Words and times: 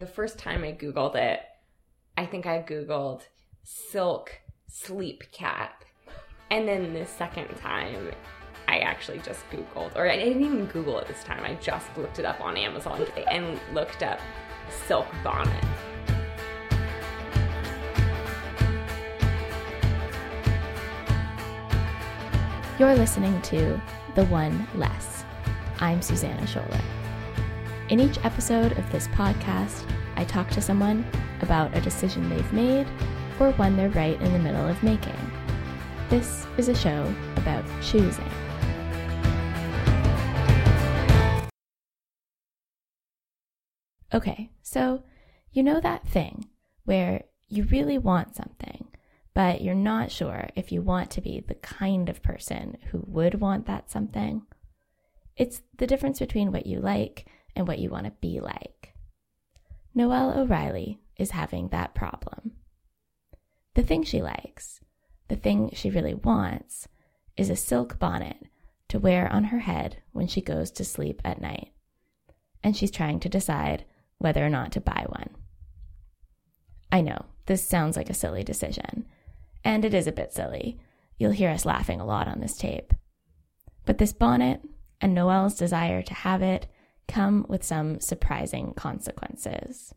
The 0.00 0.06
first 0.06 0.38
time 0.38 0.64
I 0.64 0.72
Googled 0.72 1.14
it, 1.14 1.40
I 2.16 2.24
think 2.24 2.46
I 2.46 2.62
Googled 2.62 3.20
silk 3.64 4.32
sleep 4.66 5.24
cap. 5.30 5.84
And 6.50 6.66
then 6.66 6.94
the 6.94 7.04
second 7.04 7.54
time, 7.58 8.10
I 8.66 8.78
actually 8.78 9.18
just 9.18 9.44
Googled, 9.50 9.94
or 9.96 10.08
I 10.08 10.16
didn't 10.16 10.42
even 10.42 10.64
Google 10.64 10.98
it 11.00 11.06
this 11.06 11.22
time. 11.22 11.44
I 11.44 11.52
just 11.56 11.86
looked 11.98 12.18
it 12.18 12.24
up 12.24 12.40
on 12.40 12.56
Amazon 12.56 13.06
and 13.30 13.60
looked 13.74 14.02
up 14.02 14.20
silk 14.86 15.06
bonnet. 15.22 15.64
You're 22.78 22.94
listening 22.94 23.38
to 23.42 23.78
The 24.14 24.24
One 24.30 24.66
Less. 24.76 25.24
I'm 25.78 26.00
Susanna 26.00 26.46
Scholler. 26.46 26.99
In 27.90 27.98
each 27.98 28.24
episode 28.24 28.78
of 28.78 28.88
this 28.92 29.08
podcast, 29.08 29.84
I 30.14 30.22
talk 30.22 30.48
to 30.50 30.60
someone 30.60 31.04
about 31.42 31.76
a 31.76 31.80
decision 31.80 32.28
they've 32.28 32.52
made 32.52 32.86
or 33.40 33.50
one 33.54 33.76
they're 33.76 33.88
right 33.88 34.14
in 34.22 34.32
the 34.32 34.38
middle 34.38 34.64
of 34.64 34.80
making. 34.84 35.18
This 36.08 36.46
is 36.56 36.68
a 36.68 36.74
show 36.76 37.12
about 37.34 37.64
choosing. 37.82 38.30
Okay, 44.14 44.52
so 44.62 45.02
you 45.50 45.64
know 45.64 45.80
that 45.80 46.06
thing 46.06 46.48
where 46.84 47.24
you 47.48 47.64
really 47.64 47.98
want 47.98 48.36
something, 48.36 48.86
but 49.34 49.62
you're 49.62 49.74
not 49.74 50.12
sure 50.12 50.48
if 50.54 50.70
you 50.70 50.80
want 50.80 51.10
to 51.10 51.20
be 51.20 51.40
the 51.40 51.54
kind 51.54 52.08
of 52.08 52.22
person 52.22 52.76
who 52.92 53.02
would 53.08 53.40
want 53.40 53.66
that 53.66 53.90
something? 53.90 54.42
It's 55.36 55.62
the 55.78 55.88
difference 55.88 56.20
between 56.20 56.52
what 56.52 56.66
you 56.66 56.78
like 56.78 57.26
and 57.54 57.66
what 57.66 57.78
you 57.78 57.90
want 57.90 58.06
to 58.06 58.12
be 58.20 58.40
like. 58.40 58.94
Noelle 59.94 60.38
O'Reilly 60.38 61.00
is 61.16 61.32
having 61.32 61.68
that 61.68 61.94
problem. 61.94 62.52
The 63.74 63.82
thing 63.82 64.02
she 64.02 64.22
likes, 64.22 64.80
the 65.28 65.36
thing 65.36 65.70
she 65.74 65.90
really 65.90 66.14
wants, 66.14 66.88
is 67.36 67.50
a 67.50 67.56
silk 67.56 67.98
bonnet 67.98 68.36
to 68.88 68.98
wear 68.98 69.30
on 69.32 69.44
her 69.44 69.60
head 69.60 69.98
when 70.12 70.26
she 70.26 70.40
goes 70.40 70.70
to 70.72 70.84
sleep 70.84 71.20
at 71.24 71.40
night. 71.40 71.72
And 72.62 72.76
she's 72.76 72.90
trying 72.90 73.20
to 73.20 73.28
decide 73.28 73.84
whether 74.18 74.44
or 74.44 74.50
not 74.50 74.72
to 74.72 74.80
buy 74.80 75.06
one. 75.08 75.30
I 76.92 77.00
know, 77.00 77.26
this 77.46 77.66
sounds 77.66 77.96
like 77.96 78.10
a 78.10 78.14
silly 78.14 78.42
decision, 78.42 79.06
and 79.64 79.84
it 79.84 79.94
is 79.94 80.06
a 80.06 80.12
bit 80.12 80.32
silly. 80.32 80.78
You'll 81.18 81.30
hear 81.32 81.50
us 81.50 81.64
laughing 81.64 82.00
a 82.00 82.06
lot 82.06 82.28
on 82.28 82.40
this 82.40 82.56
tape. 82.56 82.92
But 83.86 83.98
this 83.98 84.12
bonnet 84.12 84.60
and 85.00 85.14
Noelle's 85.14 85.54
desire 85.54 86.02
to 86.02 86.14
have 86.14 86.42
it 86.42 86.66
come 87.10 87.44
with 87.48 87.64
some 87.64 88.00
surprising 88.00 88.72
consequences. 88.74 89.92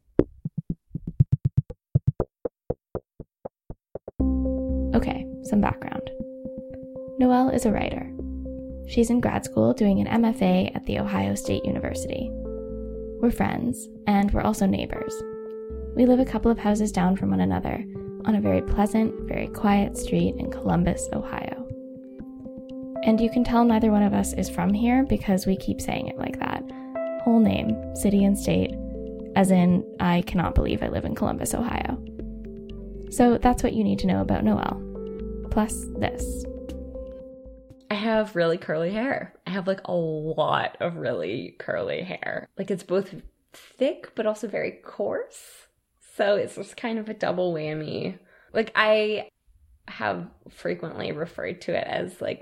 Okay, 4.95 5.25
some 5.43 5.61
background. 5.61 6.09
Noelle 7.19 7.49
is 7.49 7.65
a 7.65 7.71
writer. 7.71 8.11
She's 8.87 9.09
in 9.09 9.21
grad 9.21 9.45
school 9.45 9.73
doing 9.73 9.99
an 10.05 10.23
MFA 10.23 10.75
at 10.75 10.85
The 10.85 10.99
Ohio 10.99 11.35
State 11.35 11.63
University. 11.65 12.29
We're 13.21 13.31
friends, 13.31 13.87
and 14.07 14.31
we're 14.31 14.41
also 14.41 14.65
neighbors. 14.65 15.13
We 15.95 16.05
live 16.05 16.19
a 16.19 16.25
couple 16.25 16.51
of 16.51 16.59
houses 16.59 16.91
down 16.91 17.15
from 17.15 17.29
one 17.29 17.39
another 17.39 17.85
on 18.25 18.35
a 18.35 18.41
very 18.41 18.61
pleasant, 18.61 19.13
very 19.27 19.47
quiet 19.47 19.97
street 19.97 20.35
in 20.37 20.51
Columbus, 20.51 21.07
Ohio. 21.13 21.67
And 23.03 23.19
you 23.19 23.29
can 23.29 23.43
tell 23.43 23.65
neither 23.65 23.91
one 23.91 24.03
of 24.03 24.13
us 24.13 24.33
is 24.33 24.49
from 24.49 24.73
here 24.73 25.03
because 25.03 25.45
we 25.45 25.57
keep 25.57 25.81
saying 25.81 26.07
it 26.07 26.17
like 26.17 26.32
whole 27.23 27.39
name, 27.39 27.95
city 27.95 28.23
and 28.23 28.37
state, 28.37 28.75
as 29.35 29.49
in, 29.49 29.83
I 29.99 30.21
cannot 30.23 30.55
believe 30.55 30.83
I 30.83 30.89
live 30.89 31.05
in 31.05 31.15
Columbus, 31.15 31.53
Ohio. 31.53 31.97
So 33.09 33.37
that's 33.37 33.63
what 33.63 33.73
you 33.73 33.83
need 33.83 33.99
to 33.99 34.07
know 34.07 34.21
about 34.21 34.43
Noelle. 34.43 34.81
Plus, 35.49 35.85
this. 35.97 36.45
I 37.89 37.95
have 37.95 38.35
really 38.35 38.57
curly 38.57 38.91
hair. 38.91 39.33
I 39.45 39.51
have 39.51 39.67
like 39.67 39.81
a 39.85 39.93
lot 39.93 40.77
of 40.79 40.97
really 40.97 41.55
curly 41.59 42.01
hair. 42.01 42.47
Like 42.57 42.71
it's 42.71 42.83
both 42.83 43.13
thick 43.53 44.13
but 44.15 44.25
also 44.25 44.47
very 44.47 44.79
coarse. 44.83 45.67
So 46.15 46.35
it's 46.35 46.55
just 46.55 46.75
kind 46.75 46.97
of 46.97 47.07
a 47.07 47.13
double 47.13 47.53
whammy. 47.53 48.17
Like 48.51 48.71
I 48.75 49.29
have 49.87 50.27
frequently 50.49 51.11
referred 51.11 51.61
to 51.61 51.77
it 51.77 51.85
as 51.85 52.19
like 52.19 52.41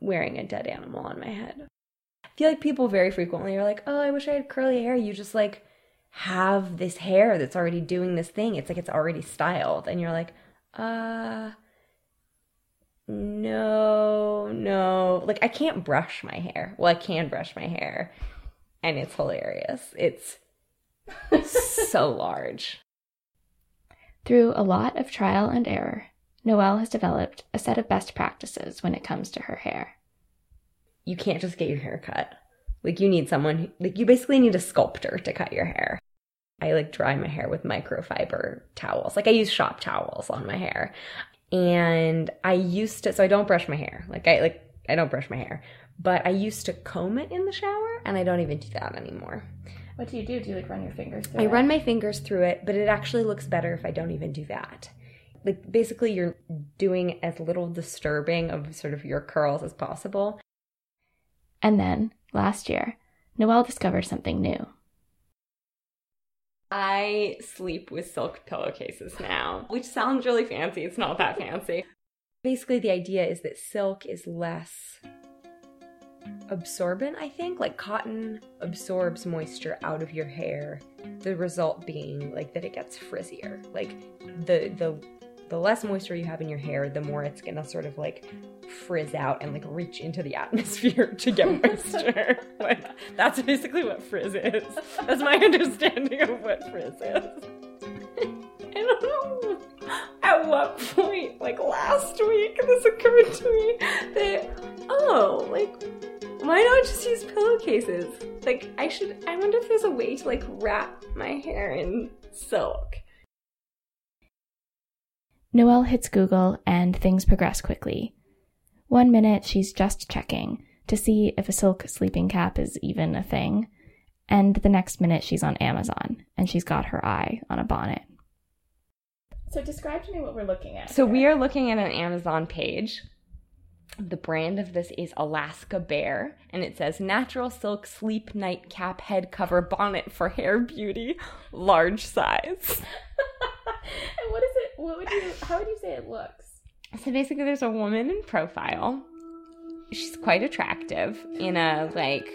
wearing 0.00 0.38
a 0.38 0.46
dead 0.46 0.66
animal 0.68 1.00
on 1.00 1.18
my 1.18 1.30
head. 1.30 1.66
I 2.32 2.38
feel 2.38 2.48
like 2.48 2.60
people 2.60 2.88
very 2.88 3.10
frequently 3.10 3.56
are 3.56 3.64
like, 3.64 3.82
"Oh, 3.86 4.00
I 4.00 4.10
wish 4.10 4.28
I 4.28 4.32
had 4.32 4.48
curly 4.48 4.82
hair." 4.82 4.96
You 4.96 5.12
just 5.12 5.34
like 5.34 5.64
have 6.10 6.78
this 6.78 6.98
hair 6.98 7.38
that's 7.38 7.56
already 7.56 7.80
doing 7.80 8.14
this 8.14 8.28
thing. 8.28 8.56
It's 8.56 8.68
like 8.68 8.78
it's 8.78 8.88
already 8.90 9.22
styled 9.22 9.88
and 9.88 10.00
you're 10.00 10.12
like, 10.12 10.32
"Uh 10.74 11.52
no, 13.08 14.50
no. 14.52 15.22
Like 15.26 15.38
I 15.42 15.48
can't 15.48 15.84
brush 15.84 16.22
my 16.24 16.38
hair. 16.38 16.74
Well, 16.78 16.90
I 16.90 16.94
can 16.94 17.28
brush 17.28 17.54
my 17.56 17.66
hair 17.66 18.12
and 18.82 18.96
it's 18.96 19.14
hilarious. 19.14 19.94
It's 19.98 20.38
so 21.90 22.10
large. 22.10 22.80
Through 24.24 24.52
a 24.54 24.62
lot 24.62 24.96
of 24.96 25.10
trial 25.10 25.48
and 25.48 25.66
error, 25.66 26.06
Noelle 26.44 26.78
has 26.78 26.88
developed 26.88 27.44
a 27.52 27.58
set 27.58 27.78
of 27.78 27.88
best 27.88 28.14
practices 28.14 28.82
when 28.82 28.94
it 28.94 29.04
comes 29.04 29.30
to 29.32 29.42
her 29.42 29.56
hair. 29.56 29.96
You 31.04 31.16
can't 31.16 31.40
just 31.40 31.58
get 31.58 31.68
your 31.68 31.78
hair 31.78 32.00
cut. 32.04 32.34
Like 32.82 33.00
you 33.00 33.08
need 33.08 33.28
someone 33.28 33.72
like 33.80 33.98
you 33.98 34.06
basically 34.06 34.40
need 34.40 34.54
a 34.54 34.60
sculptor 34.60 35.18
to 35.18 35.32
cut 35.32 35.52
your 35.52 35.64
hair. 35.64 35.98
I 36.60 36.72
like 36.72 36.92
dry 36.92 37.14
my 37.16 37.28
hair 37.28 37.48
with 37.48 37.64
microfiber 37.64 38.62
towels. 38.74 39.16
Like 39.16 39.26
I 39.26 39.30
use 39.30 39.50
shop 39.50 39.80
towels 39.80 40.30
on 40.30 40.46
my 40.46 40.56
hair. 40.56 40.94
And 41.50 42.30
I 42.44 42.54
used 42.54 43.04
to 43.04 43.12
so 43.12 43.22
I 43.22 43.28
don't 43.28 43.48
brush 43.48 43.68
my 43.68 43.76
hair. 43.76 44.04
Like 44.08 44.26
I 44.26 44.40
like 44.40 44.62
I 44.88 44.94
don't 44.94 45.10
brush 45.10 45.30
my 45.30 45.36
hair. 45.36 45.62
But 45.98 46.26
I 46.26 46.30
used 46.30 46.66
to 46.66 46.72
comb 46.72 47.18
it 47.18 47.30
in 47.30 47.44
the 47.46 47.52
shower 47.52 48.02
and 48.04 48.16
I 48.16 48.24
don't 48.24 48.40
even 48.40 48.58
do 48.58 48.68
that 48.74 48.96
anymore. 48.96 49.44
What 49.96 50.08
do 50.08 50.16
you 50.16 50.26
do? 50.26 50.40
Do 50.40 50.50
you 50.50 50.56
like 50.56 50.68
run 50.68 50.82
your 50.82 50.92
fingers 50.92 51.26
through 51.26 51.40
it? 51.40 51.42
I 51.42 51.46
it? 51.46 51.50
run 51.50 51.68
my 51.68 51.78
fingers 51.78 52.18
through 52.18 52.44
it, 52.44 52.62
but 52.64 52.74
it 52.74 52.88
actually 52.88 53.24
looks 53.24 53.46
better 53.46 53.74
if 53.74 53.84
I 53.84 53.90
don't 53.90 54.10
even 54.10 54.32
do 54.32 54.44
that. 54.46 54.90
Like 55.44 55.70
basically 55.70 56.12
you're 56.12 56.36
doing 56.78 57.18
as 57.22 57.38
little 57.38 57.68
disturbing 57.68 58.50
of 58.50 58.74
sort 58.74 58.94
of 58.94 59.04
your 59.04 59.20
curls 59.20 59.62
as 59.62 59.72
possible. 59.72 60.40
And 61.62 61.78
then, 61.78 62.12
last 62.32 62.68
year, 62.68 62.98
Noelle 63.38 63.62
discovered 63.62 64.04
something 64.04 64.40
new. 64.40 64.66
I 66.70 67.36
sleep 67.40 67.90
with 67.90 68.10
silk 68.10 68.46
pillowcases 68.46 69.20
now, 69.20 69.66
which 69.68 69.84
sounds 69.84 70.26
really 70.26 70.44
fancy. 70.44 70.84
It's 70.84 70.98
not 70.98 71.18
that 71.18 71.38
fancy. 71.38 71.84
Basically, 72.42 72.78
the 72.78 72.90
idea 72.90 73.24
is 73.24 73.42
that 73.42 73.58
silk 73.58 74.06
is 74.06 74.26
less 74.26 74.98
absorbent, 76.48 77.16
I 77.20 77.28
think. 77.28 77.60
Like 77.60 77.76
cotton 77.76 78.40
absorbs 78.60 79.26
moisture 79.26 79.78
out 79.82 80.02
of 80.02 80.12
your 80.12 80.26
hair. 80.26 80.80
The 81.20 81.36
result 81.36 81.86
being 81.86 82.34
like 82.34 82.54
that 82.54 82.64
it 82.64 82.72
gets 82.72 82.96
frizzier. 82.96 83.62
Like 83.72 84.00
the 84.46 84.72
the 84.76 84.98
the 85.48 85.58
less 85.58 85.84
moisture 85.84 86.14
you 86.14 86.24
have 86.24 86.40
in 86.40 86.48
your 86.48 86.58
hair, 86.58 86.88
the 86.88 87.00
more 87.00 87.24
it's 87.24 87.40
gonna 87.40 87.64
sort 87.64 87.86
of 87.86 87.98
like 87.98 88.24
frizz 88.86 89.14
out 89.14 89.42
and 89.42 89.52
like 89.52 89.64
reach 89.66 90.00
into 90.00 90.22
the 90.22 90.34
atmosphere 90.34 91.08
to 91.08 91.30
get 91.30 91.62
moisture. 91.62 92.38
like 92.60 92.84
that's 93.16 93.40
basically 93.42 93.84
what 93.84 94.02
frizz 94.02 94.34
is. 94.34 94.64
That's 95.06 95.22
my 95.22 95.36
understanding 95.36 96.20
of 96.22 96.40
what 96.40 96.70
frizz 96.70 96.94
is. 96.94 97.24
I 98.74 98.74
don't 98.74 99.02
know 99.02 99.58
at 100.22 100.46
what 100.46 100.78
point, 100.78 101.40
like 101.40 101.58
last 101.58 102.18
week, 102.26 102.58
this 102.66 102.84
occurred 102.84 103.32
to 103.32 103.44
me 103.44 103.76
that 104.14 104.50
oh, 104.88 105.46
like 105.50 105.82
why 106.42 106.60
not 106.60 106.82
just 106.84 107.06
use 107.06 107.24
pillowcases? 107.24 108.06
Like 108.44 108.70
I 108.78 108.88
should. 108.88 109.24
I 109.26 109.36
wonder 109.36 109.58
if 109.58 109.68
there's 109.68 109.84
a 109.84 109.90
way 109.90 110.16
to 110.16 110.26
like 110.26 110.42
wrap 110.48 111.04
my 111.14 111.34
hair 111.34 111.72
in 111.72 112.10
silk. 112.32 112.96
Noelle 115.52 115.82
hits 115.82 116.08
Google 116.08 116.58
and 116.66 116.96
things 116.96 117.26
progress 117.26 117.60
quickly. 117.60 118.14
One 118.88 119.10
minute 119.10 119.44
she's 119.44 119.72
just 119.72 120.10
checking 120.10 120.64
to 120.86 120.96
see 120.96 121.34
if 121.36 121.48
a 121.48 121.52
silk 121.52 121.84
sleeping 121.88 122.28
cap 122.28 122.58
is 122.58 122.78
even 122.82 123.14
a 123.14 123.22
thing, 123.22 123.68
and 124.28 124.56
the 124.56 124.68
next 124.70 125.00
minute 125.00 125.22
she's 125.22 125.42
on 125.42 125.56
Amazon 125.58 126.24
and 126.38 126.48
she's 126.48 126.64
got 126.64 126.86
her 126.86 127.04
eye 127.04 127.40
on 127.50 127.58
a 127.58 127.64
bonnet. 127.64 128.02
So 129.50 129.62
describe 129.62 130.04
to 130.04 130.12
me 130.12 130.20
what 130.20 130.34
we're 130.34 130.44
looking 130.44 130.78
at. 130.78 130.88
So 130.88 131.04
we 131.04 131.26
are 131.26 131.34
looking 131.34 131.70
at 131.70 131.76
an 131.76 131.92
Amazon 131.92 132.46
page. 132.46 133.02
The 133.98 134.16
brand 134.16 134.58
of 134.58 134.72
this 134.72 134.90
is 134.96 135.12
Alaska 135.18 135.78
Bear, 135.78 136.38
and 136.48 136.64
it 136.64 136.78
says 136.78 136.98
natural 136.98 137.50
silk 137.50 137.86
sleep 137.86 138.34
night 138.34 138.70
cap 138.70 139.02
head 139.02 139.30
cover 139.30 139.60
bonnet 139.60 140.10
for 140.10 140.30
hair 140.30 140.58
beauty, 140.58 141.16
large 141.52 142.06
size. 142.06 142.80
What 144.82 144.98
would 144.98 145.10
you? 145.12 145.22
How 145.42 145.58
would 145.58 145.68
you 145.68 145.78
say 145.80 145.92
it 145.92 146.08
looks? 146.08 146.44
So 147.04 147.12
basically, 147.12 147.44
there's 147.44 147.62
a 147.62 147.70
woman 147.70 148.10
in 148.10 148.20
profile. 148.24 149.00
She's 149.92 150.16
quite 150.16 150.42
attractive 150.42 151.24
in 151.38 151.56
a 151.56 151.88
like 151.94 152.28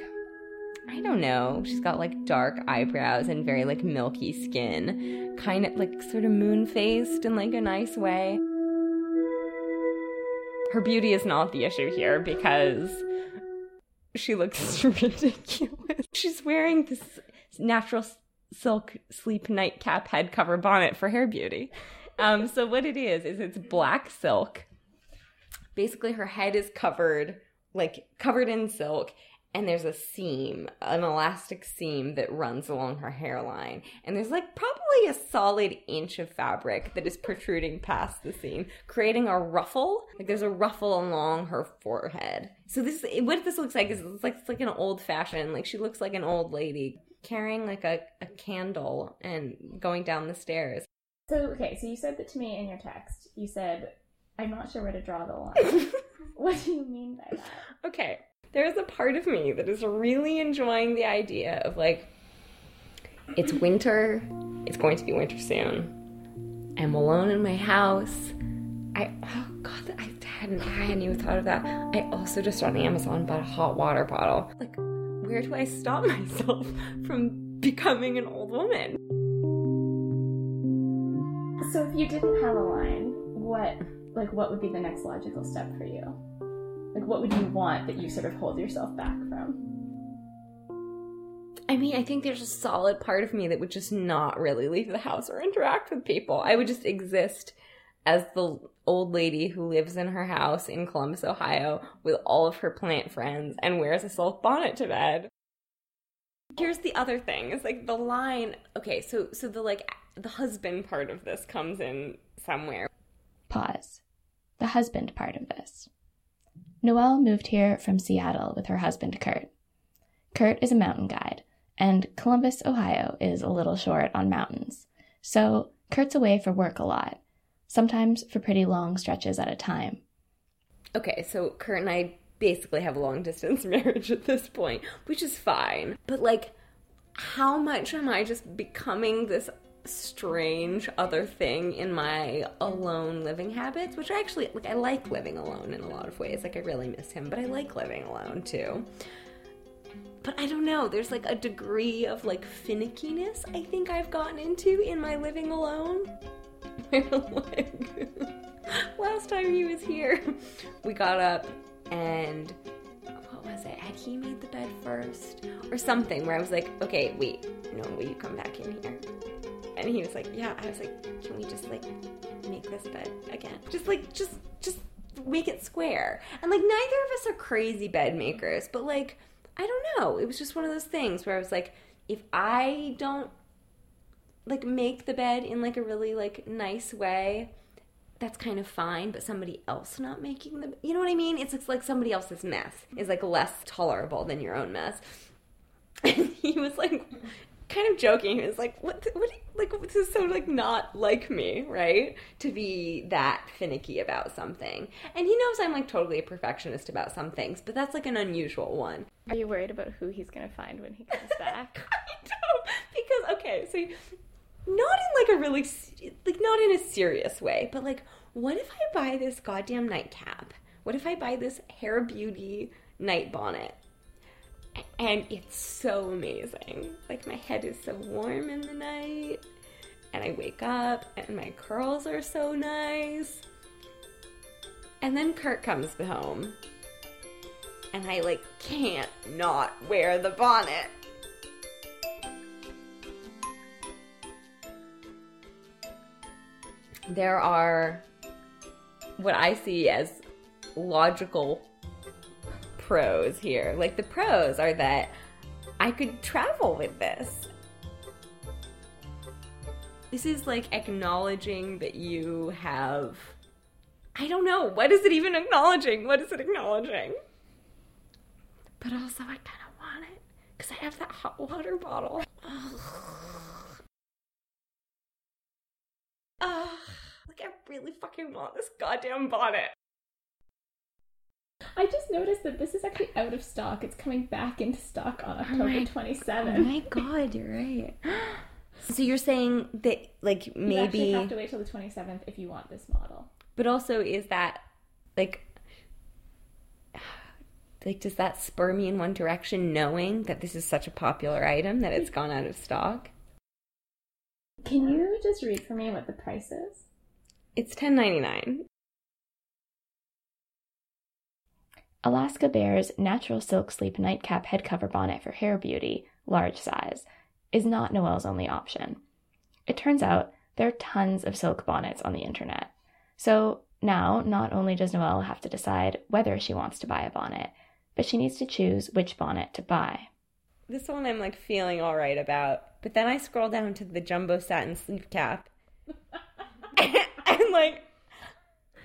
I 0.89 1.01
don't 1.01 1.19
know. 1.19 1.61
She's 1.65 1.81
got 1.81 1.99
like 1.99 2.23
dark 2.23 2.57
eyebrows 2.65 3.27
and 3.27 3.45
very 3.45 3.65
like 3.65 3.83
milky 3.83 4.31
skin, 4.31 5.35
kind 5.37 5.65
of 5.65 5.75
like 5.75 6.01
sort 6.03 6.23
of 6.23 6.31
moon 6.31 6.65
faced 6.65 7.25
in 7.25 7.35
like 7.35 7.53
a 7.53 7.59
nice 7.59 7.97
way. 7.97 8.39
Her 10.71 10.79
beauty 10.79 11.11
is 11.11 11.25
not 11.25 11.51
the 11.51 11.65
issue 11.65 11.93
here 11.93 12.21
because 12.21 12.89
she 14.15 14.35
looks 14.35 14.81
ridiculous. 14.85 16.07
She's 16.13 16.45
wearing 16.45 16.85
this 16.85 17.19
natural 17.59 18.05
silk 18.53 18.95
sleep 19.11 19.49
nightcap 19.49 20.07
head 20.07 20.31
cover 20.31 20.55
bonnet 20.55 20.95
for 20.95 21.09
hair 21.09 21.27
beauty. 21.27 21.73
Um, 22.19 22.47
so 22.47 22.65
what 22.65 22.85
it 22.85 22.97
is 22.97 23.25
is 23.25 23.39
it's 23.39 23.57
black 23.57 24.09
silk. 24.09 24.65
Basically, 25.75 26.13
her 26.13 26.25
head 26.25 26.55
is 26.55 26.71
covered 26.73 27.41
like 27.73 28.07
covered 28.17 28.49
in 28.49 28.67
silk 28.67 29.13
and 29.53 29.67
there's 29.67 29.85
a 29.85 29.93
seam, 29.93 30.69
an 30.81 31.03
elastic 31.03 31.63
seam 31.63 32.15
that 32.15 32.31
runs 32.31 32.69
along 32.69 32.97
her 32.97 33.09
hairline. 33.09 33.81
And 34.03 34.15
there's 34.15 34.29
like 34.29 34.55
probably 34.55 35.07
a 35.09 35.13
solid 35.31 35.75
inch 35.87 36.19
of 36.19 36.29
fabric 36.29 36.93
that 36.93 37.07
is 37.07 37.17
protruding 37.17 37.79
past 37.79 38.21
the 38.23 38.33
seam, 38.33 38.67
creating 38.87 39.27
a 39.27 39.39
ruffle. 39.39 40.05
Like 40.19 40.27
there's 40.27 40.41
a 40.41 40.49
ruffle 40.49 40.99
along 40.99 41.47
her 41.47 41.67
forehead. 41.81 42.51
So 42.67 42.81
this 42.83 43.03
what 43.21 43.45
this 43.45 43.57
looks 43.57 43.73
like 43.73 43.89
is 43.89 44.01
it's 44.01 44.23
like 44.23 44.37
it's 44.39 44.49
like 44.49 44.61
an 44.61 44.67
old 44.67 45.01
fashioned, 45.01 45.53
like 45.53 45.65
she 45.65 45.77
looks 45.77 46.01
like 46.01 46.13
an 46.13 46.23
old 46.23 46.51
lady 46.51 46.99
carrying 47.23 47.65
like 47.65 47.83
a, 47.83 48.01
a 48.21 48.25
candle 48.25 49.17
and 49.21 49.55
going 49.79 50.03
down 50.03 50.27
the 50.27 50.35
stairs. 50.35 50.85
So 51.29 51.35
okay, 51.53 51.77
so 51.79 51.87
you 51.87 51.97
said 51.97 52.17
that 52.17 52.29
to 52.29 52.39
me 52.39 52.57
in 52.57 52.67
your 52.69 52.77
text. 52.77 53.27
You 53.35 53.47
said, 53.47 53.91
I'm 54.39 54.49
not 54.49 54.71
sure 54.71 54.81
where 54.81 54.91
to 54.91 55.01
draw 55.01 55.25
the 55.25 55.33
line. 55.33 55.91
what 56.35 56.61
do 56.63 56.71
you 56.71 56.85
mean 56.85 57.17
by 57.17 57.37
that? 57.37 57.87
Okay 57.87 58.19
there's 58.53 58.77
a 58.77 58.83
part 58.83 59.15
of 59.15 59.27
me 59.27 59.51
that 59.51 59.69
is 59.69 59.83
really 59.83 60.39
enjoying 60.39 60.95
the 60.95 61.05
idea 61.05 61.61
of 61.65 61.77
like, 61.77 62.07
it's 63.35 63.53
winter, 63.53 64.21
it's 64.65 64.77
going 64.77 64.97
to 64.97 65.05
be 65.05 65.13
winter 65.13 65.37
soon. 65.37 66.73
I'm 66.77 66.93
alone 66.93 67.29
in 67.29 67.43
my 67.43 67.55
house. 67.55 68.33
I, 68.95 69.11
oh 69.23 69.47
God, 69.61 69.95
I 69.99 70.09
hadn't, 70.39 70.61
I 70.61 70.85
hadn't 70.85 71.01
even 71.01 71.19
thought 71.19 71.37
of 71.37 71.45
that. 71.45 71.65
I 71.65 72.09
also 72.11 72.41
just 72.41 72.63
on 72.63 72.77
Amazon 72.77 73.25
bought 73.25 73.41
a 73.41 73.43
hot 73.43 73.75
water 73.75 74.05
bottle. 74.05 74.51
Like, 74.59 74.75
where 74.75 75.41
do 75.41 75.53
I 75.53 75.65
stop 75.65 76.05
myself 76.07 76.67
from 77.05 77.59
becoming 77.59 78.17
an 78.17 78.25
old 78.25 78.49
woman? 78.49 78.97
So 81.71 81.85
if 81.85 81.93
you 81.93 82.07
didn't 82.07 82.41
have 82.41 82.55
a 82.55 82.59
line, 82.59 83.11
what, 83.33 83.77
like, 84.15 84.31
what 84.31 84.51
would 84.51 84.61
be 84.61 84.69
the 84.69 84.79
next 84.79 85.03
logical 85.03 85.43
step 85.43 85.67
for 85.77 85.85
you? 85.85 86.01
Like, 86.95 87.05
what 87.05 87.19
would 87.19 87.33
you 87.33 87.45
want 87.47 87.87
that 87.87 87.97
you 87.97 88.09
sort 88.09 88.25
of 88.25 88.35
hold 88.35 88.57
yourself 88.57 88.95
back 88.95 89.17
from? 89.27 89.67
I 91.67 91.75
mean, 91.75 91.97
I 91.97 92.03
think 92.03 92.23
there's 92.23 92.41
a 92.41 92.45
solid 92.45 93.01
part 93.01 93.25
of 93.25 93.33
me 93.33 93.49
that 93.49 93.59
would 93.59 93.69
just 93.69 93.91
not 93.91 94.39
really 94.39 94.69
leave 94.69 94.87
the 94.87 94.97
house 94.97 95.29
or 95.29 95.41
interact 95.41 95.91
with 95.91 96.05
people. 96.05 96.39
I 96.39 96.55
would 96.55 96.67
just 96.67 96.85
exist 96.85 97.51
as 98.05 98.23
the 98.33 98.57
old 98.85 99.13
lady 99.13 99.49
who 99.49 99.67
lives 99.67 99.97
in 99.97 100.07
her 100.07 100.25
house 100.25 100.69
in 100.69 100.87
Columbus, 100.87 101.25
Ohio, 101.25 101.81
with 102.03 102.15
all 102.25 102.47
of 102.47 102.55
her 102.57 102.71
plant 102.71 103.11
friends 103.11 103.57
and 103.61 103.81
wears 103.81 104.05
a 104.05 104.09
silk 104.09 104.41
bonnet 104.41 104.77
to 104.77 104.87
bed. 104.87 105.27
Here's 106.57 106.77
the 106.77 106.95
other 106.95 107.19
thing: 107.19 107.51
It's 107.51 107.65
like 107.65 107.85
the 107.85 107.97
line. 107.97 108.55
Okay, 108.77 109.01
so 109.01 109.27
so 109.33 109.49
the 109.49 109.61
like 109.61 109.91
the 110.21 110.29
husband 110.29 110.89
part 110.89 111.09
of 111.09 111.23
this 111.25 111.45
comes 111.45 111.79
in 111.79 112.17
somewhere. 112.43 112.89
Pause. 113.49 114.01
The 114.59 114.67
husband 114.67 115.15
part 115.15 115.35
of 115.35 115.49
this. 115.49 115.89
Noelle 116.81 117.19
moved 117.19 117.47
here 117.47 117.77
from 117.77 117.99
Seattle 117.99 118.53
with 118.55 118.67
her 118.67 118.77
husband, 118.77 119.19
Kurt. 119.19 119.49
Kurt 120.35 120.59
is 120.61 120.71
a 120.71 120.75
mountain 120.75 121.07
guide, 121.07 121.43
and 121.77 122.07
Columbus, 122.15 122.61
Ohio 122.65 123.17
is 123.19 123.41
a 123.41 123.49
little 123.49 123.75
short 123.75 124.11
on 124.13 124.29
mountains. 124.29 124.87
So 125.21 125.71
Kurt's 125.91 126.15
away 126.15 126.39
for 126.43 126.51
work 126.51 126.79
a 126.79 126.83
lot, 126.83 127.19
sometimes 127.67 128.23
for 128.31 128.39
pretty 128.39 128.65
long 128.65 128.97
stretches 128.97 129.39
at 129.39 129.51
a 129.51 129.55
time. 129.55 130.01
Okay, 130.95 131.25
so 131.27 131.55
Kurt 131.57 131.81
and 131.81 131.89
I 131.89 132.15
basically 132.39 132.81
have 132.81 132.95
a 132.95 132.99
long 132.99 133.23
distance 133.23 133.65
marriage 133.65 134.11
at 134.11 134.25
this 134.25 134.47
point, 134.47 134.83
which 135.05 135.21
is 135.21 135.37
fine. 135.37 135.97
But 136.07 136.21
like, 136.21 136.51
how 137.13 137.57
much 137.57 137.93
am 137.93 138.07
I 138.07 138.23
just 138.23 138.55
becoming 138.55 139.25
this 139.25 139.49
strange 139.87 140.89
other 140.97 141.25
thing 141.25 141.73
in 141.73 141.91
my 141.91 142.45
alone 142.61 143.23
living 143.23 143.51
habits, 143.51 143.97
which 143.97 144.11
I 144.11 144.19
actually 144.19 144.49
like 144.53 144.65
I 144.65 144.73
like 144.73 145.09
living 145.09 145.37
alone 145.37 145.73
in 145.73 145.81
a 145.81 145.87
lot 145.87 146.07
of 146.07 146.19
ways. 146.19 146.43
Like 146.43 146.57
I 146.57 146.59
really 146.59 146.89
miss 146.89 147.11
him, 147.11 147.29
but 147.29 147.39
I 147.39 147.45
like 147.45 147.75
living 147.75 148.03
alone 148.03 148.41
too. 148.43 148.85
But 150.23 150.39
I 150.39 150.45
don't 150.45 150.65
know, 150.65 150.87
there's 150.87 151.11
like 151.11 151.25
a 151.25 151.35
degree 151.35 152.05
of 152.05 152.25
like 152.25 152.45
finickiness 152.45 153.45
I 153.55 153.63
think 153.63 153.89
I've 153.89 154.11
gotten 154.11 154.37
into 154.39 154.81
in 154.81 154.99
my 154.99 155.15
living 155.15 155.51
alone. 155.51 156.05
like 156.91 157.89
last 158.99 159.29
time 159.29 159.53
he 159.53 159.65
was 159.65 159.81
here, 159.81 160.21
we 160.83 160.93
got 160.93 161.19
up 161.19 161.47
and 161.91 162.53
was 163.51 163.65
it? 163.65 163.77
Had 163.79 163.95
he 163.95 164.17
made 164.17 164.41
the 164.41 164.47
bed 164.47 164.69
first? 164.83 165.45
Or 165.71 165.77
something 165.77 166.25
where 166.25 166.35
I 166.35 166.39
was 166.39 166.51
like, 166.51 166.69
okay, 166.81 167.15
wait, 167.17 167.47
no, 167.73 167.87
will 167.95 168.03
you 168.03 168.15
come 168.15 168.35
back 168.35 168.59
in 168.59 168.71
here? 168.81 168.97
And 169.77 169.87
he 169.87 170.01
was 170.01 170.15
like, 170.15 170.27
yeah. 170.33 170.53
I 170.57 170.67
was 170.67 170.79
like, 170.79 171.23
can 171.23 171.37
we 171.37 171.43
just 171.43 171.69
like 171.69 171.83
make 172.49 172.69
this 172.69 172.83
bed 172.87 173.09
again? 173.31 173.59
Just 173.69 173.87
like, 173.87 174.11
just, 174.13 174.31
just 174.61 174.77
make 175.25 175.47
it 175.47 175.63
square. 175.63 176.21
And 176.41 176.51
like, 176.51 176.61
neither 176.61 176.71
of 177.05 177.19
us 177.19 177.27
are 177.27 177.33
crazy 177.33 177.87
bed 177.87 178.15
makers, 178.15 178.69
but 178.71 178.83
like, 178.83 179.17
I 179.57 179.65
don't 179.65 179.85
know. 179.99 180.17
It 180.17 180.25
was 180.25 180.37
just 180.37 180.55
one 180.55 180.65
of 180.65 180.71
those 180.71 180.83
things 180.83 181.25
where 181.25 181.35
I 181.35 181.39
was 181.39 181.51
like, 181.51 181.73
if 182.07 182.23
I 182.31 182.95
don't 182.97 183.29
like 184.45 184.65
make 184.65 185.05
the 185.05 185.13
bed 185.13 185.43
in 185.43 185.61
like 185.61 185.77
a 185.77 185.81
really 185.81 186.15
like 186.15 186.47
nice 186.47 186.93
way, 186.93 187.49
that's 188.19 188.37
kind 188.37 188.59
of 188.59 188.67
fine, 188.67 189.11
but 189.11 189.23
somebody 189.23 189.61
else 189.67 189.99
not 189.99 190.21
making 190.21 190.59
the, 190.59 190.73
you 190.81 190.93
know 190.93 190.99
what 190.99 191.09
I 191.09 191.15
mean? 191.15 191.37
It's, 191.37 191.53
it's 191.53 191.69
like 191.69 191.83
somebody 191.83 192.11
else's 192.11 192.43
mess 192.43 192.73
is 192.95 193.07
like 193.07 193.23
less 193.23 193.51
tolerable 193.65 194.25
than 194.25 194.41
your 194.41 194.55
own 194.55 194.71
mess. 194.71 195.01
And 196.03 196.27
he 196.27 196.59
was 196.59 196.77
like, 196.77 197.09
kind 197.69 197.91
of 197.91 197.97
joking. 197.97 198.39
He 198.39 198.45
was 198.45 198.57
like, 198.57 198.81
"What? 198.83 199.05
What? 199.13 199.29
Like 199.55 199.73
this 199.81 199.95
is 199.95 200.13
so 200.13 200.21
like 200.21 200.47
not 200.47 200.95
like 200.95 201.29
me, 201.29 201.65
right? 201.67 202.15
To 202.39 202.51
be 202.51 203.07
that 203.09 203.47
finicky 203.57 203.99
about 203.99 204.35
something." 204.35 204.87
And 205.15 205.27
he 205.27 205.35
knows 205.35 205.57
I'm 205.59 205.73
like 205.73 205.87
totally 205.87 206.19
a 206.19 206.23
perfectionist 206.23 206.89
about 206.89 207.13
some 207.13 207.31
things, 207.31 207.61
but 207.65 207.75
that's 207.75 207.93
like 207.93 208.05
an 208.05 208.17
unusual 208.17 208.75
one. 208.75 209.05
Are 209.29 209.35
you 209.35 209.47
worried 209.47 209.71
about 209.71 209.89
who 209.99 210.07
he's 210.07 210.29
gonna 210.29 210.49
find 210.49 210.79
when 210.79 210.93
he 210.93 211.03
comes 211.05 211.31
back? 211.39 211.79
I 211.91 212.27
don't, 212.27 212.67
because 212.93 213.37
okay, 213.37 213.67
so 213.71 214.17
not 214.67 214.99
in 214.99 215.21
like 215.21 215.37
a 215.37 215.39
really 215.39 215.65
like 216.25 216.37
not 216.39 216.59
in 216.59 216.75
a 216.75 216.79
serious 216.79 217.41
way, 217.41 217.69
but 217.71 217.83
like, 217.83 218.03
what 218.33 218.57
if 218.57 218.69
I 218.71 218.93
buy 218.93 219.17
this 219.17 219.39
goddamn 219.39 219.87
nightcap? 219.87 220.53
What 220.83 220.95
if 220.95 221.07
I 221.07 221.15
buy 221.15 221.35
this 221.35 221.61
hair 221.79 222.01
beauty 222.01 222.71
night 222.99 223.31
bonnet? 223.31 223.75
and 224.99 225.25
it's 225.29 225.57
so 225.57 226.11
amazing. 226.11 226.89
Like 227.09 227.27
my 227.27 227.35
head 227.35 227.65
is 227.65 227.77
so 227.83 227.95
warm 227.95 228.49
in 228.49 228.61
the 228.61 228.73
night, 228.73 229.45
and 230.13 230.23
I 230.23 230.35
wake 230.37 230.63
up 230.63 231.05
and 231.17 231.35
my 231.35 231.53
curls 231.57 232.07
are 232.07 232.21
so 232.21 232.53
nice. 232.53 233.41
And 235.01 235.15
then 235.15 235.33
Kurt 235.33 235.61
comes 235.61 235.93
home, 235.93 236.53
and 237.93 238.09
I 238.09 238.21
like 238.21 238.43
can't 238.59 239.09
not 239.35 239.73
wear 239.87 240.17
the 240.17 240.31
bonnet. 240.31 240.87
There 247.09 247.39
are 247.39 248.03
what 249.17 249.35
I 249.35 249.53
see 249.53 249.89
as 249.89 250.21
logical 250.75 251.61
pros 252.77 253.39
here. 253.39 253.75
Like 253.77 253.97
the 253.97 254.03
pros 254.03 254.59
are 254.59 254.73
that 254.73 255.09
I 255.79 255.91
could 255.91 256.21
travel 256.21 256.75
with 256.75 256.97
this. 256.99 257.47
This 260.11 260.25
is 260.25 260.47
like 260.47 260.73
acknowledging 260.73 261.79
that 261.79 261.95
you 261.95 262.49
have. 262.61 263.17
I 264.15 264.27
don't 264.27 264.45
know. 264.45 264.65
What 264.65 264.91
is 264.91 265.05
it 265.05 265.11
even 265.11 265.35
acknowledging? 265.35 266.07
What 266.07 266.21
is 266.21 266.31
it 266.31 266.39
acknowledging? 266.39 267.13
But 268.79 268.93
also, 268.93 269.23
I 269.23 269.37
kind 269.43 269.61
of 269.67 269.79
want 269.79 270.05
it 270.11 270.21
because 270.57 270.71
I 270.71 270.75
have 270.75 270.97
that 270.99 271.11
hot 271.11 271.39
water 271.39 271.77
bottle. 271.77 272.23
Ugh. 272.43 272.79
Ugh. 276.41 276.69
Like, 277.27 277.41
I 277.43 277.49
really 277.69 277.93
fucking 277.99 278.33
want 278.33 278.55
this 278.55 278.69
goddamn 278.79 279.29
bonnet. 279.29 279.69
I 281.75 281.85
just 281.85 282.11
noticed 282.11 282.43
that 282.43 282.59
this 282.59 282.75
is 282.75 282.83
actually 282.83 283.09
out 283.15 283.33
of 283.33 283.43
stock. 283.43 283.83
It's 283.83 283.95
coming 283.95 284.25
back 284.25 284.61
into 284.61 284.79
stock 284.79 285.21
on 285.25 285.37
oh 285.37 285.41
October 285.41 285.63
oh 285.63 286.01
27th. 286.01 286.57
Oh 286.57 286.63
my 286.63 286.79
god, 286.89 287.35
you're 287.35 287.55
right. 287.55 287.95
so 288.89 289.03
you're 289.03 289.17
saying 289.17 289.67
that 289.73 290.13
like 290.21 290.55
maybe 290.55 290.99
you 290.99 291.15
have 291.15 291.29
to 291.29 291.35
wait 291.35 291.49
till 291.49 291.59
the 291.59 291.65
27th 291.65 292.21
if 292.27 292.37
you 292.37 292.47
want 292.47 292.69
this 292.69 292.85
model. 292.91 293.29
But 293.55 293.67
also 293.67 294.01
is 294.01 294.27
that 294.27 294.61
like 295.15 295.47
Like, 297.85 297.99
does 298.01 298.15
that 298.15 298.41
spur 298.41 298.73
me 298.73 298.87
in 298.87 298.97
one 298.97 299.13
direction, 299.13 299.71
knowing 299.71 300.23
that 300.23 300.41
this 300.41 300.55
is 300.55 300.65
such 300.65 300.87
a 300.87 300.91
popular 300.91 301.47
item 301.47 301.79
that 301.81 301.93
it's 301.93 302.09
gone 302.09 302.31
out 302.31 302.45
of 302.45 302.57
stock? 302.57 303.11
Can 304.65 304.89
you 304.89 305.17
just 305.23 305.41
read 305.43 305.63
for 305.65 305.73
me 305.73 305.91
what 305.91 306.07
the 306.07 306.13
price 306.13 306.51
is? 306.51 306.86
It's 307.57 307.73
ten 307.73 307.95
ninety 307.95 308.19
nine. 308.19 308.65
Alaska 312.03 312.47
Bear's 312.49 312.91
natural 312.99 313.41
silk 313.41 313.71
sleep 313.71 313.97
nightcap 313.97 314.45
head 314.45 314.63
cover 314.63 314.87
bonnet 314.87 315.23
for 315.23 315.31
hair 315.31 315.57
beauty, 315.57 316.05
large 316.27 316.59
size, 316.59 317.03
is 317.51 317.65
not 317.65 317.91
Noelle's 317.91 318.27
only 318.27 318.47
option. 318.47 318.97
It 319.65 319.75
turns 319.75 320.03
out 320.03 320.33
there 320.55 320.67
are 320.67 320.71
tons 320.71 321.23
of 321.23 321.35
silk 321.35 321.65
bonnets 321.65 322.03
on 322.03 322.13
the 322.13 322.19
internet. 322.19 322.69
So 323.17 323.61
now, 323.81 324.21
not 324.21 324.53
only 324.53 324.75
does 324.75 324.93
Noelle 324.93 325.21
have 325.21 325.41
to 325.41 325.49
decide 325.49 325.97
whether 326.09 326.39
she 326.39 326.53
wants 326.53 326.77
to 326.79 326.87
buy 326.87 327.01
a 327.01 327.09
bonnet, 327.09 327.49
but 327.95 328.05
she 328.05 328.17
needs 328.17 328.37
to 328.37 328.45
choose 328.45 328.91
which 328.93 329.17
bonnet 329.17 329.55
to 329.55 329.63
buy. 329.63 330.09
This 330.69 330.87
one 330.87 331.07
I'm 331.07 331.17
like 331.17 331.35
feeling 331.35 331.81
all 331.81 331.95
right 331.95 332.19
about, 332.19 332.83
but 332.83 332.93
then 332.93 333.07
I 333.07 333.17
scroll 333.17 333.49
down 333.49 333.73
to 333.73 333.83
the 333.83 333.99
jumbo 333.99 334.37
satin 334.37 334.75
sleep 334.75 335.09
cap, 335.09 335.49
and 337.41 337.51
like, 337.51 337.83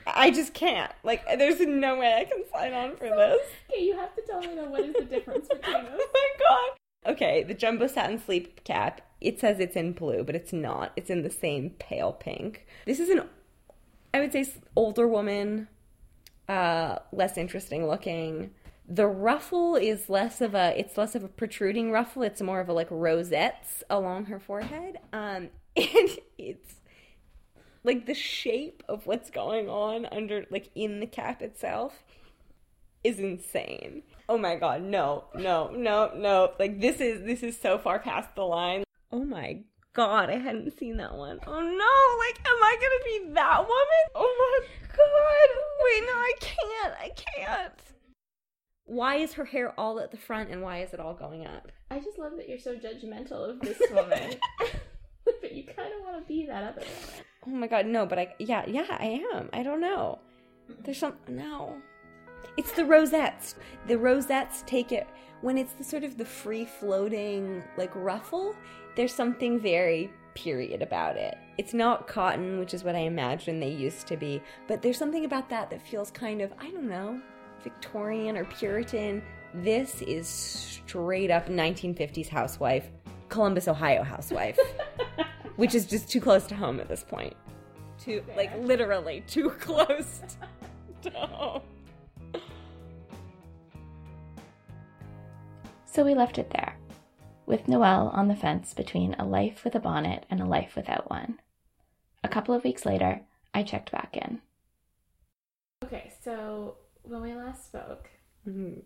I 0.06 0.30
just 0.30 0.54
can't. 0.54 0.92
Like, 1.04 1.24
there's 1.38 1.60
no 1.60 1.98
way 1.98 2.14
I 2.14 2.24
can 2.24 2.42
sign 2.52 2.72
on 2.72 2.96
for 2.96 3.08
this. 3.08 3.40
Okay, 3.70 3.84
you 3.84 3.96
have 3.96 4.14
to 4.16 4.22
tell 4.22 4.40
me 4.40 4.54
though 4.54 4.68
what 4.68 4.84
is 4.84 4.94
the 4.94 5.04
difference 5.04 5.48
between 5.52 5.76
us. 5.76 5.92
oh 5.92 6.08
my 6.12 6.28
god. 6.38 7.12
Okay, 7.12 7.42
the 7.42 7.54
jumbo 7.54 7.86
satin 7.86 8.20
sleep 8.20 8.64
cap. 8.64 9.00
It 9.20 9.40
says 9.40 9.58
it's 9.60 9.76
in 9.76 9.92
blue, 9.92 10.24
but 10.24 10.34
it's 10.34 10.52
not. 10.52 10.92
It's 10.96 11.10
in 11.10 11.22
the 11.22 11.30
same 11.30 11.70
pale 11.78 12.12
pink. 12.12 12.66
This 12.86 13.00
is 13.00 13.08
an, 13.08 13.22
I 14.12 14.20
would 14.20 14.32
say, 14.32 14.46
older 14.76 15.06
woman, 15.06 15.68
uh, 16.48 16.98
less 17.12 17.36
interesting 17.36 17.86
looking. 17.86 18.50
The 18.88 19.06
ruffle 19.06 19.76
is 19.76 20.08
less 20.08 20.40
of 20.40 20.54
a, 20.54 20.78
it's 20.78 20.98
less 20.98 21.14
of 21.14 21.24
a 21.24 21.28
protruding 21.28 21.92
ruffle. 21.92 22.22
It's 22.22 22.42
more 22.42 22.60
of 22.60 22.68
a 22.68 22.72
like 22.72 22.88
rosettes 22.90 23.82
along 23.88 24.26
her 24.26 24.40
forehead. 24.40 24.98
Um, 25.12 25.50
and 25.76 26.18
it's 26.38 26.74
like 27.84 28.06
the 28.06 28.14
shape 28.14 28.82
of 28.88 29.06
what's 29.06 29.30
going 29.30 29.68
on 29.68 30.06
under, 30.06 30.46
like 30.50 30.70
in 30.74 31.00
the 31.00 31.06
cap 31.06 31.42
itself 31.42 32.04
is 33.04 33.18
insane. 33.18 34.02
Oh 34.28 34.38
my 34.38 34.56
god, 34.56 34.82
no, 34.82 35.24
no, 35.34 35.70
no, 35.70 36.12
no. 36.14 36.52
Like 36.58 36.80
this 36.80 37.00
is 37.00 37.22
this 37.24 37.42
is 37.42 37.58
so 37.58 37.78
far 37.78 37.98
past 37.98 38.34
the 38.34 38.44
line. 38.44 38.84
Oh 39.10 39.24
my 39.24 39.60
god, 39.94 40.30
I 40.30 40.38
hadn't 40.38 40.78
seen 40.78 40.96
that 40.98 41.14
one. 41.14 41.38
Oh 41.46 41.60
no, 41.60 42.26
like 42.26 42.38
am 42.46 42.62
I 42.62 42.76
gonna 42.80 43.04
be 43.04 43.34
that 43.34 43.58
woman? 43.58 44.04
Oh 44.14 44.60
my 44.62 44.86
god. 44.88 45.62
Wait, 45.84 46.02
no, 46.06 46.12
I 46.12 46.32
can't. 46.40 46.94
I 47.00 47.10
can't. 47.10 47.72
Why 48.84 49.16
is 49.16 49.34
her 49.34 49.44
hair 49.44 49.72
all 49.78 50.00
at 50.00 50.10
the 50.10 50.16
front 50.16 50.50
and 50.50 50.62
why 50.62 50.82
is 50.82 50.92
it 50.92 51.00
all 51.00 51.14
going 51.14 51.46
up? 51.46 51.70
I 51.90 51.98
just 51.98 52.18
love 52.18 52.32
that 52.36 52.48
you're 52.48 52.58
so 52.58 52.74
judgmental 52.74 53.48
of 53.48 53.60
this 53.60 53.80
woman. 53.90 54.34
but 55.24 55.52
you 55.52 55.64
kind 55.64 55.92
of 55.92 56.04
want 56.04 56.22
to 56.22 56.28
be 56.28 56.46
that 56.46 56.62
other 56.62 56.80
woman. 56.80 57.24
Oh 57.46 57.50
my 57.50 57.66
god, 57.66 57.86
no, 57.86 58.06
but 58.06 58.18
I 58.18 58.34
yeah, 58.38 58.64
yeah, 58.66 58.86
I 58.88 59.22
am. 59.34 59.48
I 59.52 59.62
don't 59.62 59.80
know. 59.80 60.18
There's 60.84 60.98
some 60.98 61.14
no. 61.28 61.76
It's 62.56 62.72
the 62.72 62.84
rosettes. 62.84 63.56
The 63.86 63.98
rosettes 63.98 64.62
take 64.66 64.92
it 64.92 65.06
when 65.42 65.58
it's 65.58 65.74
the 65.74 65.84
sort 65.84 66.04
of 66.04 66.16
the 66.16 66.24
free 66.24 66.64
floating 66.64 67.62
like 67.76 67.90
ruffle, 67.94 68.54
there's 68.96 69.12
something 69.12 69.60
very 69.60 70.10
period 70.34 70.80
about 70.80 71.16
it. 71.16 71.36
It's 71.58 71.74
not 71.74 72.06
cotton, 72.06 72.58
which 72.58 72.72
is 72.72 72.84
what 72.84 72.94
I 72.94 73.00
imagine 73.00 73.60
they 73.60 73.70
used 73.70 74.06
to 74.06 74.16
be, 74.16 74.40
but 74.66 74.80
there's 74.80 74.96
something 74.96 75.24
about 75.24 75.50
that 75.50 75.68
that 75.70 75.86
feels 75.86 76.10
kind 76.10 76.40
of, 76.40 76.52
I 76.58 76.70
don't 76.70 76.88
know, 76.88 77.20
Victorian 77.62 78.36
or 78.36 78.44
Puritan. 78.44 79.22
This 79.52 80.00
is 80.02 80.26
straight 80.26 81.30
up 81.30 81.48
1950s 81.48 82.28
housewife, 82.28 82.88
Columbus, 83.28 83.68
Ohio 83.68 84.02
housewife, 84.02 84.58
which 85.56 85.74
is 85.74 85.86
just 85.86 86.08
too 86.10 86.20
close 86.20 86.46
to 86.46 86.54
home 86.54 86.80
at 86.80 86.88
this 86.88 87.04
point. 87.04 87.34
Too, 87.98 88.22
like, 88.36 88.50
literally 88.58 89.22
too 89.26 89.50
close 89.60 90.20
to 91.02 91.10
home. 91.10 91.62
So 95.86 96.04
we 96.04 96.14
left 96.14 96.38
it 96.38 96.50
there, 96.50 96.76
with 97.44 97.68
Noelle 97.68 98.08
on 98.08 98.28
the 98.28 98.36
fence 98.36 98.72
between 98.72 99.14
a 99.18 99.26
life 99.26 99.62
with 99.64 99.74
a 99.74 99.80
bonnet 99.80 100.24
and 100.30 100.40
a 100.40 100.46
life 100.46 100.74
without 100.74 101.10
one. 101.10 101.38
A 102.24 102.28
couple 102.28 102.54
of 102.54 102.64
weeks 102.64 102.86
later, 102.86 103.20
I 103.52 103.62
checked 103.62 103.92
back 103.92 104.16
in. 104.16 104.40
Okay, 105.84 106.12
so 106.24 106.76
when 107.02 107.20
we 107.22 107.34
last 107.34 107.66
spoke, 107.66 108.08
Mm-hmm. 108.48 108.80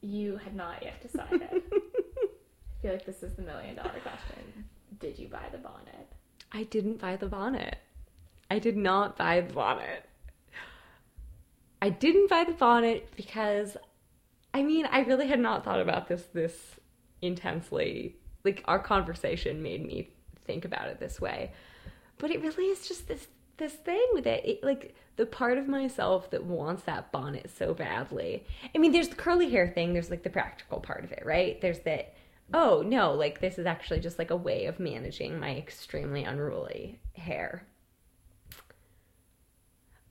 you 0.00 0.38
had 0.38 0.54
not 0.56 0.82
yet 0.82 1.02
decided. 1.02 1.42
I 1.52 2.80
feel 2.80 2.92
like 2.92 3.04
this 3.04 3.22
is 3.22 3.34
the 3.34 3.42
million 3.42 3.76
dollar 3.76 3.90
question. 4.02 4.64
Did 4.98 5.18
you 5.18 5.28
buy 5.28 5.48
the 5.52 5.58
bonnet? 5.58 6.08
I 6.52 6.64
didn't 6.64 7.00
buy 7.00 7.16
the 7.16 7.26
bonnet. 7.26 7.78
I 8.50 8.58
did 8.58 8.76
not 8.76 9.16
buy 9.16 9.40
the 9.40 9.52
bonnet. 9.52 10.08
I 11.82 11.90
didn't 11.90 12.30
buy 12.30 12.44
the 12.44 12.52
bonnet 12.52 13.10
because 13.16 13.76
I 14.54 14.62
mean, 14.62 14.86
I 14.86 15.00
really 15.00 15.26
had 15.28 15.40
not 15.40 15.64
thought 15.64 15.80
about 15.80 16.08
this 16.08 16.24
this 16.32 16.76
intensely. 17.20 18.16
Like 18.44 18.62
our 18.66 18.78
conversation 18.78 19.62
made 19.62 19.84
me 19.84 20.10
think 20.44 20.64
about 20.64 20.88
it 20.88 20.98
this 20.98 21.20
way. 21.20 21.52
But 22.18 22.30
it 22.30 22.42
really 22.42 22.64
is 22.64 22.88
just 22.88 23.08
this 23.08 23.26
this 23.58 23.74
thing 23.74 24.06
with 24.12 24.26
it. 24.26 24.44
it. 24.44 24.64
Like 24.64 24.94
the 25.16 25.26
part 25.26 25.58
of 25.58 25.66
myself 25.66 26.30
that 26.30 26.44
wants 26.44 26.84
that 26.84 27.10
bonnet 27.12 27.50
so 27.50 27.74
badly. 27.74 28.46
I 28.74 28.78
mean, 28.78 28.92
there's 28.92 29.08
the 29.08 29.16
curly 29.16 29.50
hair 29.50 29.68
thing, 29.68 29.92
there's 29.92 30.10
like 30.10 30.22
the 30.22 30.30
practical 30.30 30.80
part 30.80 31.04
of 31.04 31.12
it, 31.12 31.22
right? 31.24 31.60
There's 31.60 31.80
that 31.80 32.14
oh, 32.54 32.82
no, 32.86 33.12
like 33.12 33.40
this 33.40 33.58
is 33.58 33.66
actually 33.66 34.00
just 34.00 34.18
like 34.18 34.30
a 34.30 34.36
way 34.36 34.66
of 34.66 34.80
managing 34.80 35.38
my 35.38 35.56
extremely 35.56 36.24
unruly 36.24 37.00
hair. 37.14 37.66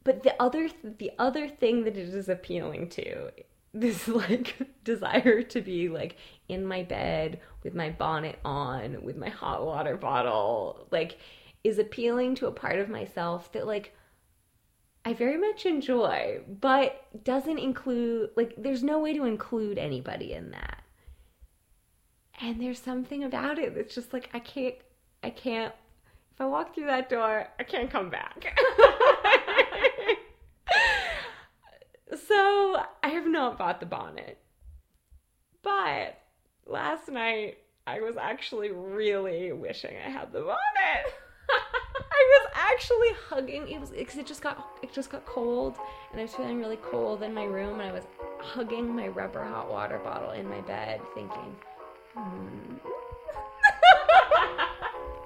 But 0.04 0.24
the 0.24 0.40
other 0.42 0.70
the 0.84 1.12
other 1.18 1.50
thing 1.50 1.84
that 1.84 1.98
it 1.98 2.10
is 2.10 2.30
appealing 2.30 2.90
to 2.90 3.32
this 3.74 4.08
like 4.08 4.56
desire 4.84 5.42
to 5.42 5.62
be 5.62 5.90
like 5.90 6.16
in 6.48 6.66
my 6.66 6.84
bed 6.84 7.42
with 7.64 7.74
my 7.74 7.90
bonnet 7.90 8.40
on 8.46 9.04
with 9.04 9.18
my 9.18 9.30
hot 9.30 9.66
water 9.66 9.98
bottle 9.98 10.88
like 10.92 11.18
is 11.66 11.78
appealing 11.78 12.36
to 12.36 12.48
a 12.48 12.52
part 12.52 12.80
of 12.80 12.88
myself 12.88 13.52
that 13.52 13.68
like 13.68 13.94
I 15.04 15.14
very 15.14 15.38
much 15.38 15.66
enjoy 15.66 16.40
but 16.48 17.06
doesn't 17.26 17.58
include 17.58 18.30
like 18.38 18.54
there's 18.58 18.84
no 18.84 19.00
way 19.00 19.14
to 19.14 19.26
include 19.26 19.78
anybody 19.78 20.32
in 20.32 20.52
that 20.52 20.85
and 22.42 22.62
there's 22.62 22.80
something 22.80 23.24
about 23.24 23.58
it 23.60 23.76
that's 23.76 23.96
just 23.96 24.14
like 24.14 24.30
I 24.34 24.40
can't 24.40 24.76
I 25.24 25.30
can't 25.30 25.74
if 26.34 26.42
I 26.42 26.46
walk 26.46 26.76
through 26.76 26.88
that 26.88 27.10
door 27.10 27.48
I 27.60 27.64
can't 27.64 27.90
come 27.90 28.10
back 28.10 28.58
so 32.28 32.78
I 33.04 33.10
have 33.10 33.28
not 33.28 33.58
bought 33.58 33.80
the 33.80 33.86
bonnet. 33.86 34.38
But 35.64 36.22
last 36.66 37.10
night 37.10 37.58
I 37.88 38.02
was 38.02 38.18
actually 38.18 38.72
really 38.72 39.52
wishing 39.52 39.96
I 40.06 40.10
had 40.10 40.32
the 40.32 40.42
bonnet. 40.42 40.56
I 41.50 42.40
was 42.40 42.52
actually 42.56 43.10
hugging 43.30 43.70
it 43.70 43.80
was 43.80 43.90
because 43.92 44.18
it 44.18 44.26
just 44.26 44.42
got 44.42 44.78
it 44.82 44.94
just 44.94 45.10
got 45.10 45.26
cold 45.26 45.78
and 46.12 46.20
I 46.20 46.24
was 46.24 46.34
feeling 46.34 46.60
really 46.60 46.78
cold 46.78 47.24
in 47.24 47.34
my 47.34 47.44
room 47.44 47.80
and 47.80 47.90
I 47.90 47.92
was 47.92 48.06
hugging 48.40 48.96
my 48.96 49.08
rubber 49.08 49.44
hot 49.44 49.70
water 49.70 50.00
bottle 50.00 50.32
in 50.32 50.48
my 50.48 50.62
bed 50.62 51.02
thinking 51.14 51.56
hmm. 52.16 52.76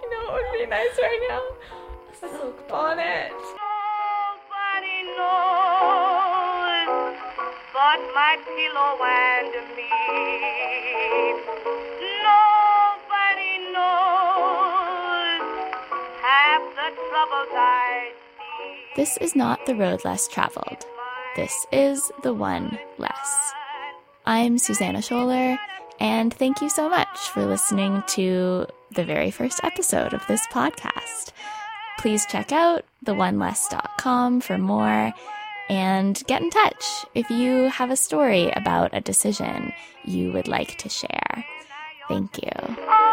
you 0.01 0.09
know 0.11 0.23
what 0.31 0.43
would 0.51 0.59
be 0.59 0.65
nice 0.69 0.97
right 0.99 1.21
now? 1.29 1.43
A 2.11 2.15
silk 2.29 2.67
bonnet. 2.67 3.31
Nobody 3.31 4.97
knows 5.17 6.09
but 7.73 7.99
my 8.13 8.37
pillow 8.43 8.97
and 9.05 9.53
me. 9.77 9.89
Nobody 12.27 13.53
knows 13.73 15.43
half 16.21 16.63
the 16.75 16.89
troubles 17.09 17.53
I 17.53 18.11
see. 18.35 18.95
This 18.95 19.17
is 19.17 19.35
not 19.35 19.65
the 19.65 19.75
road 19.75 20.03
less 20.03 20.27
traveled. 20.27 20.85
This 21.35 21.65
is 21.71 22.11
the 22.23 22.33
one 22.33 22.77
less. 22.97 23.53
I'm 24.25 24.57
Susanna 24.57 24.99
Scholler, 24.99 25.57
and 25.99 26.33
thank 26.33 26.61
you 26.61 26.69
so 26.69 26.89
much 26.89 27.17
for 27.33 27.45
listening 27.45 28.03
to 28.07 28.65
the 28.91 29.03
very 29.03 29.31
first 29.31 29.59
episode 29.63 30.13
of 30.13 30.25
this 30.27 30.45
podcast. 30.47 31.31
Please 31.97 32.25
check 32.27 32.51
out 32.51 32.85
theoneless.com 33.05 34.41
for 34.41 34.57
more 34.57 35.13
and 35.69 36.23
get 36.27 36.41
in 36.41 36.49
touch 36.49 37.05
if 37.13 37.29
you 37.29 37.65
have 37.69 37.91
a 37.91 37.95
story 37.95 38.49
about 38.51 38.91
a 38.93 39.01
decision 39.01 39.73
you 40.05 40.31
would 40.31 40.47
like 40.47 40.77
to 40.77 40.89
share. 40.89 41.45
Thank 42.07 42.41
you. 42.41 42.49
Oh, 42.57 43.09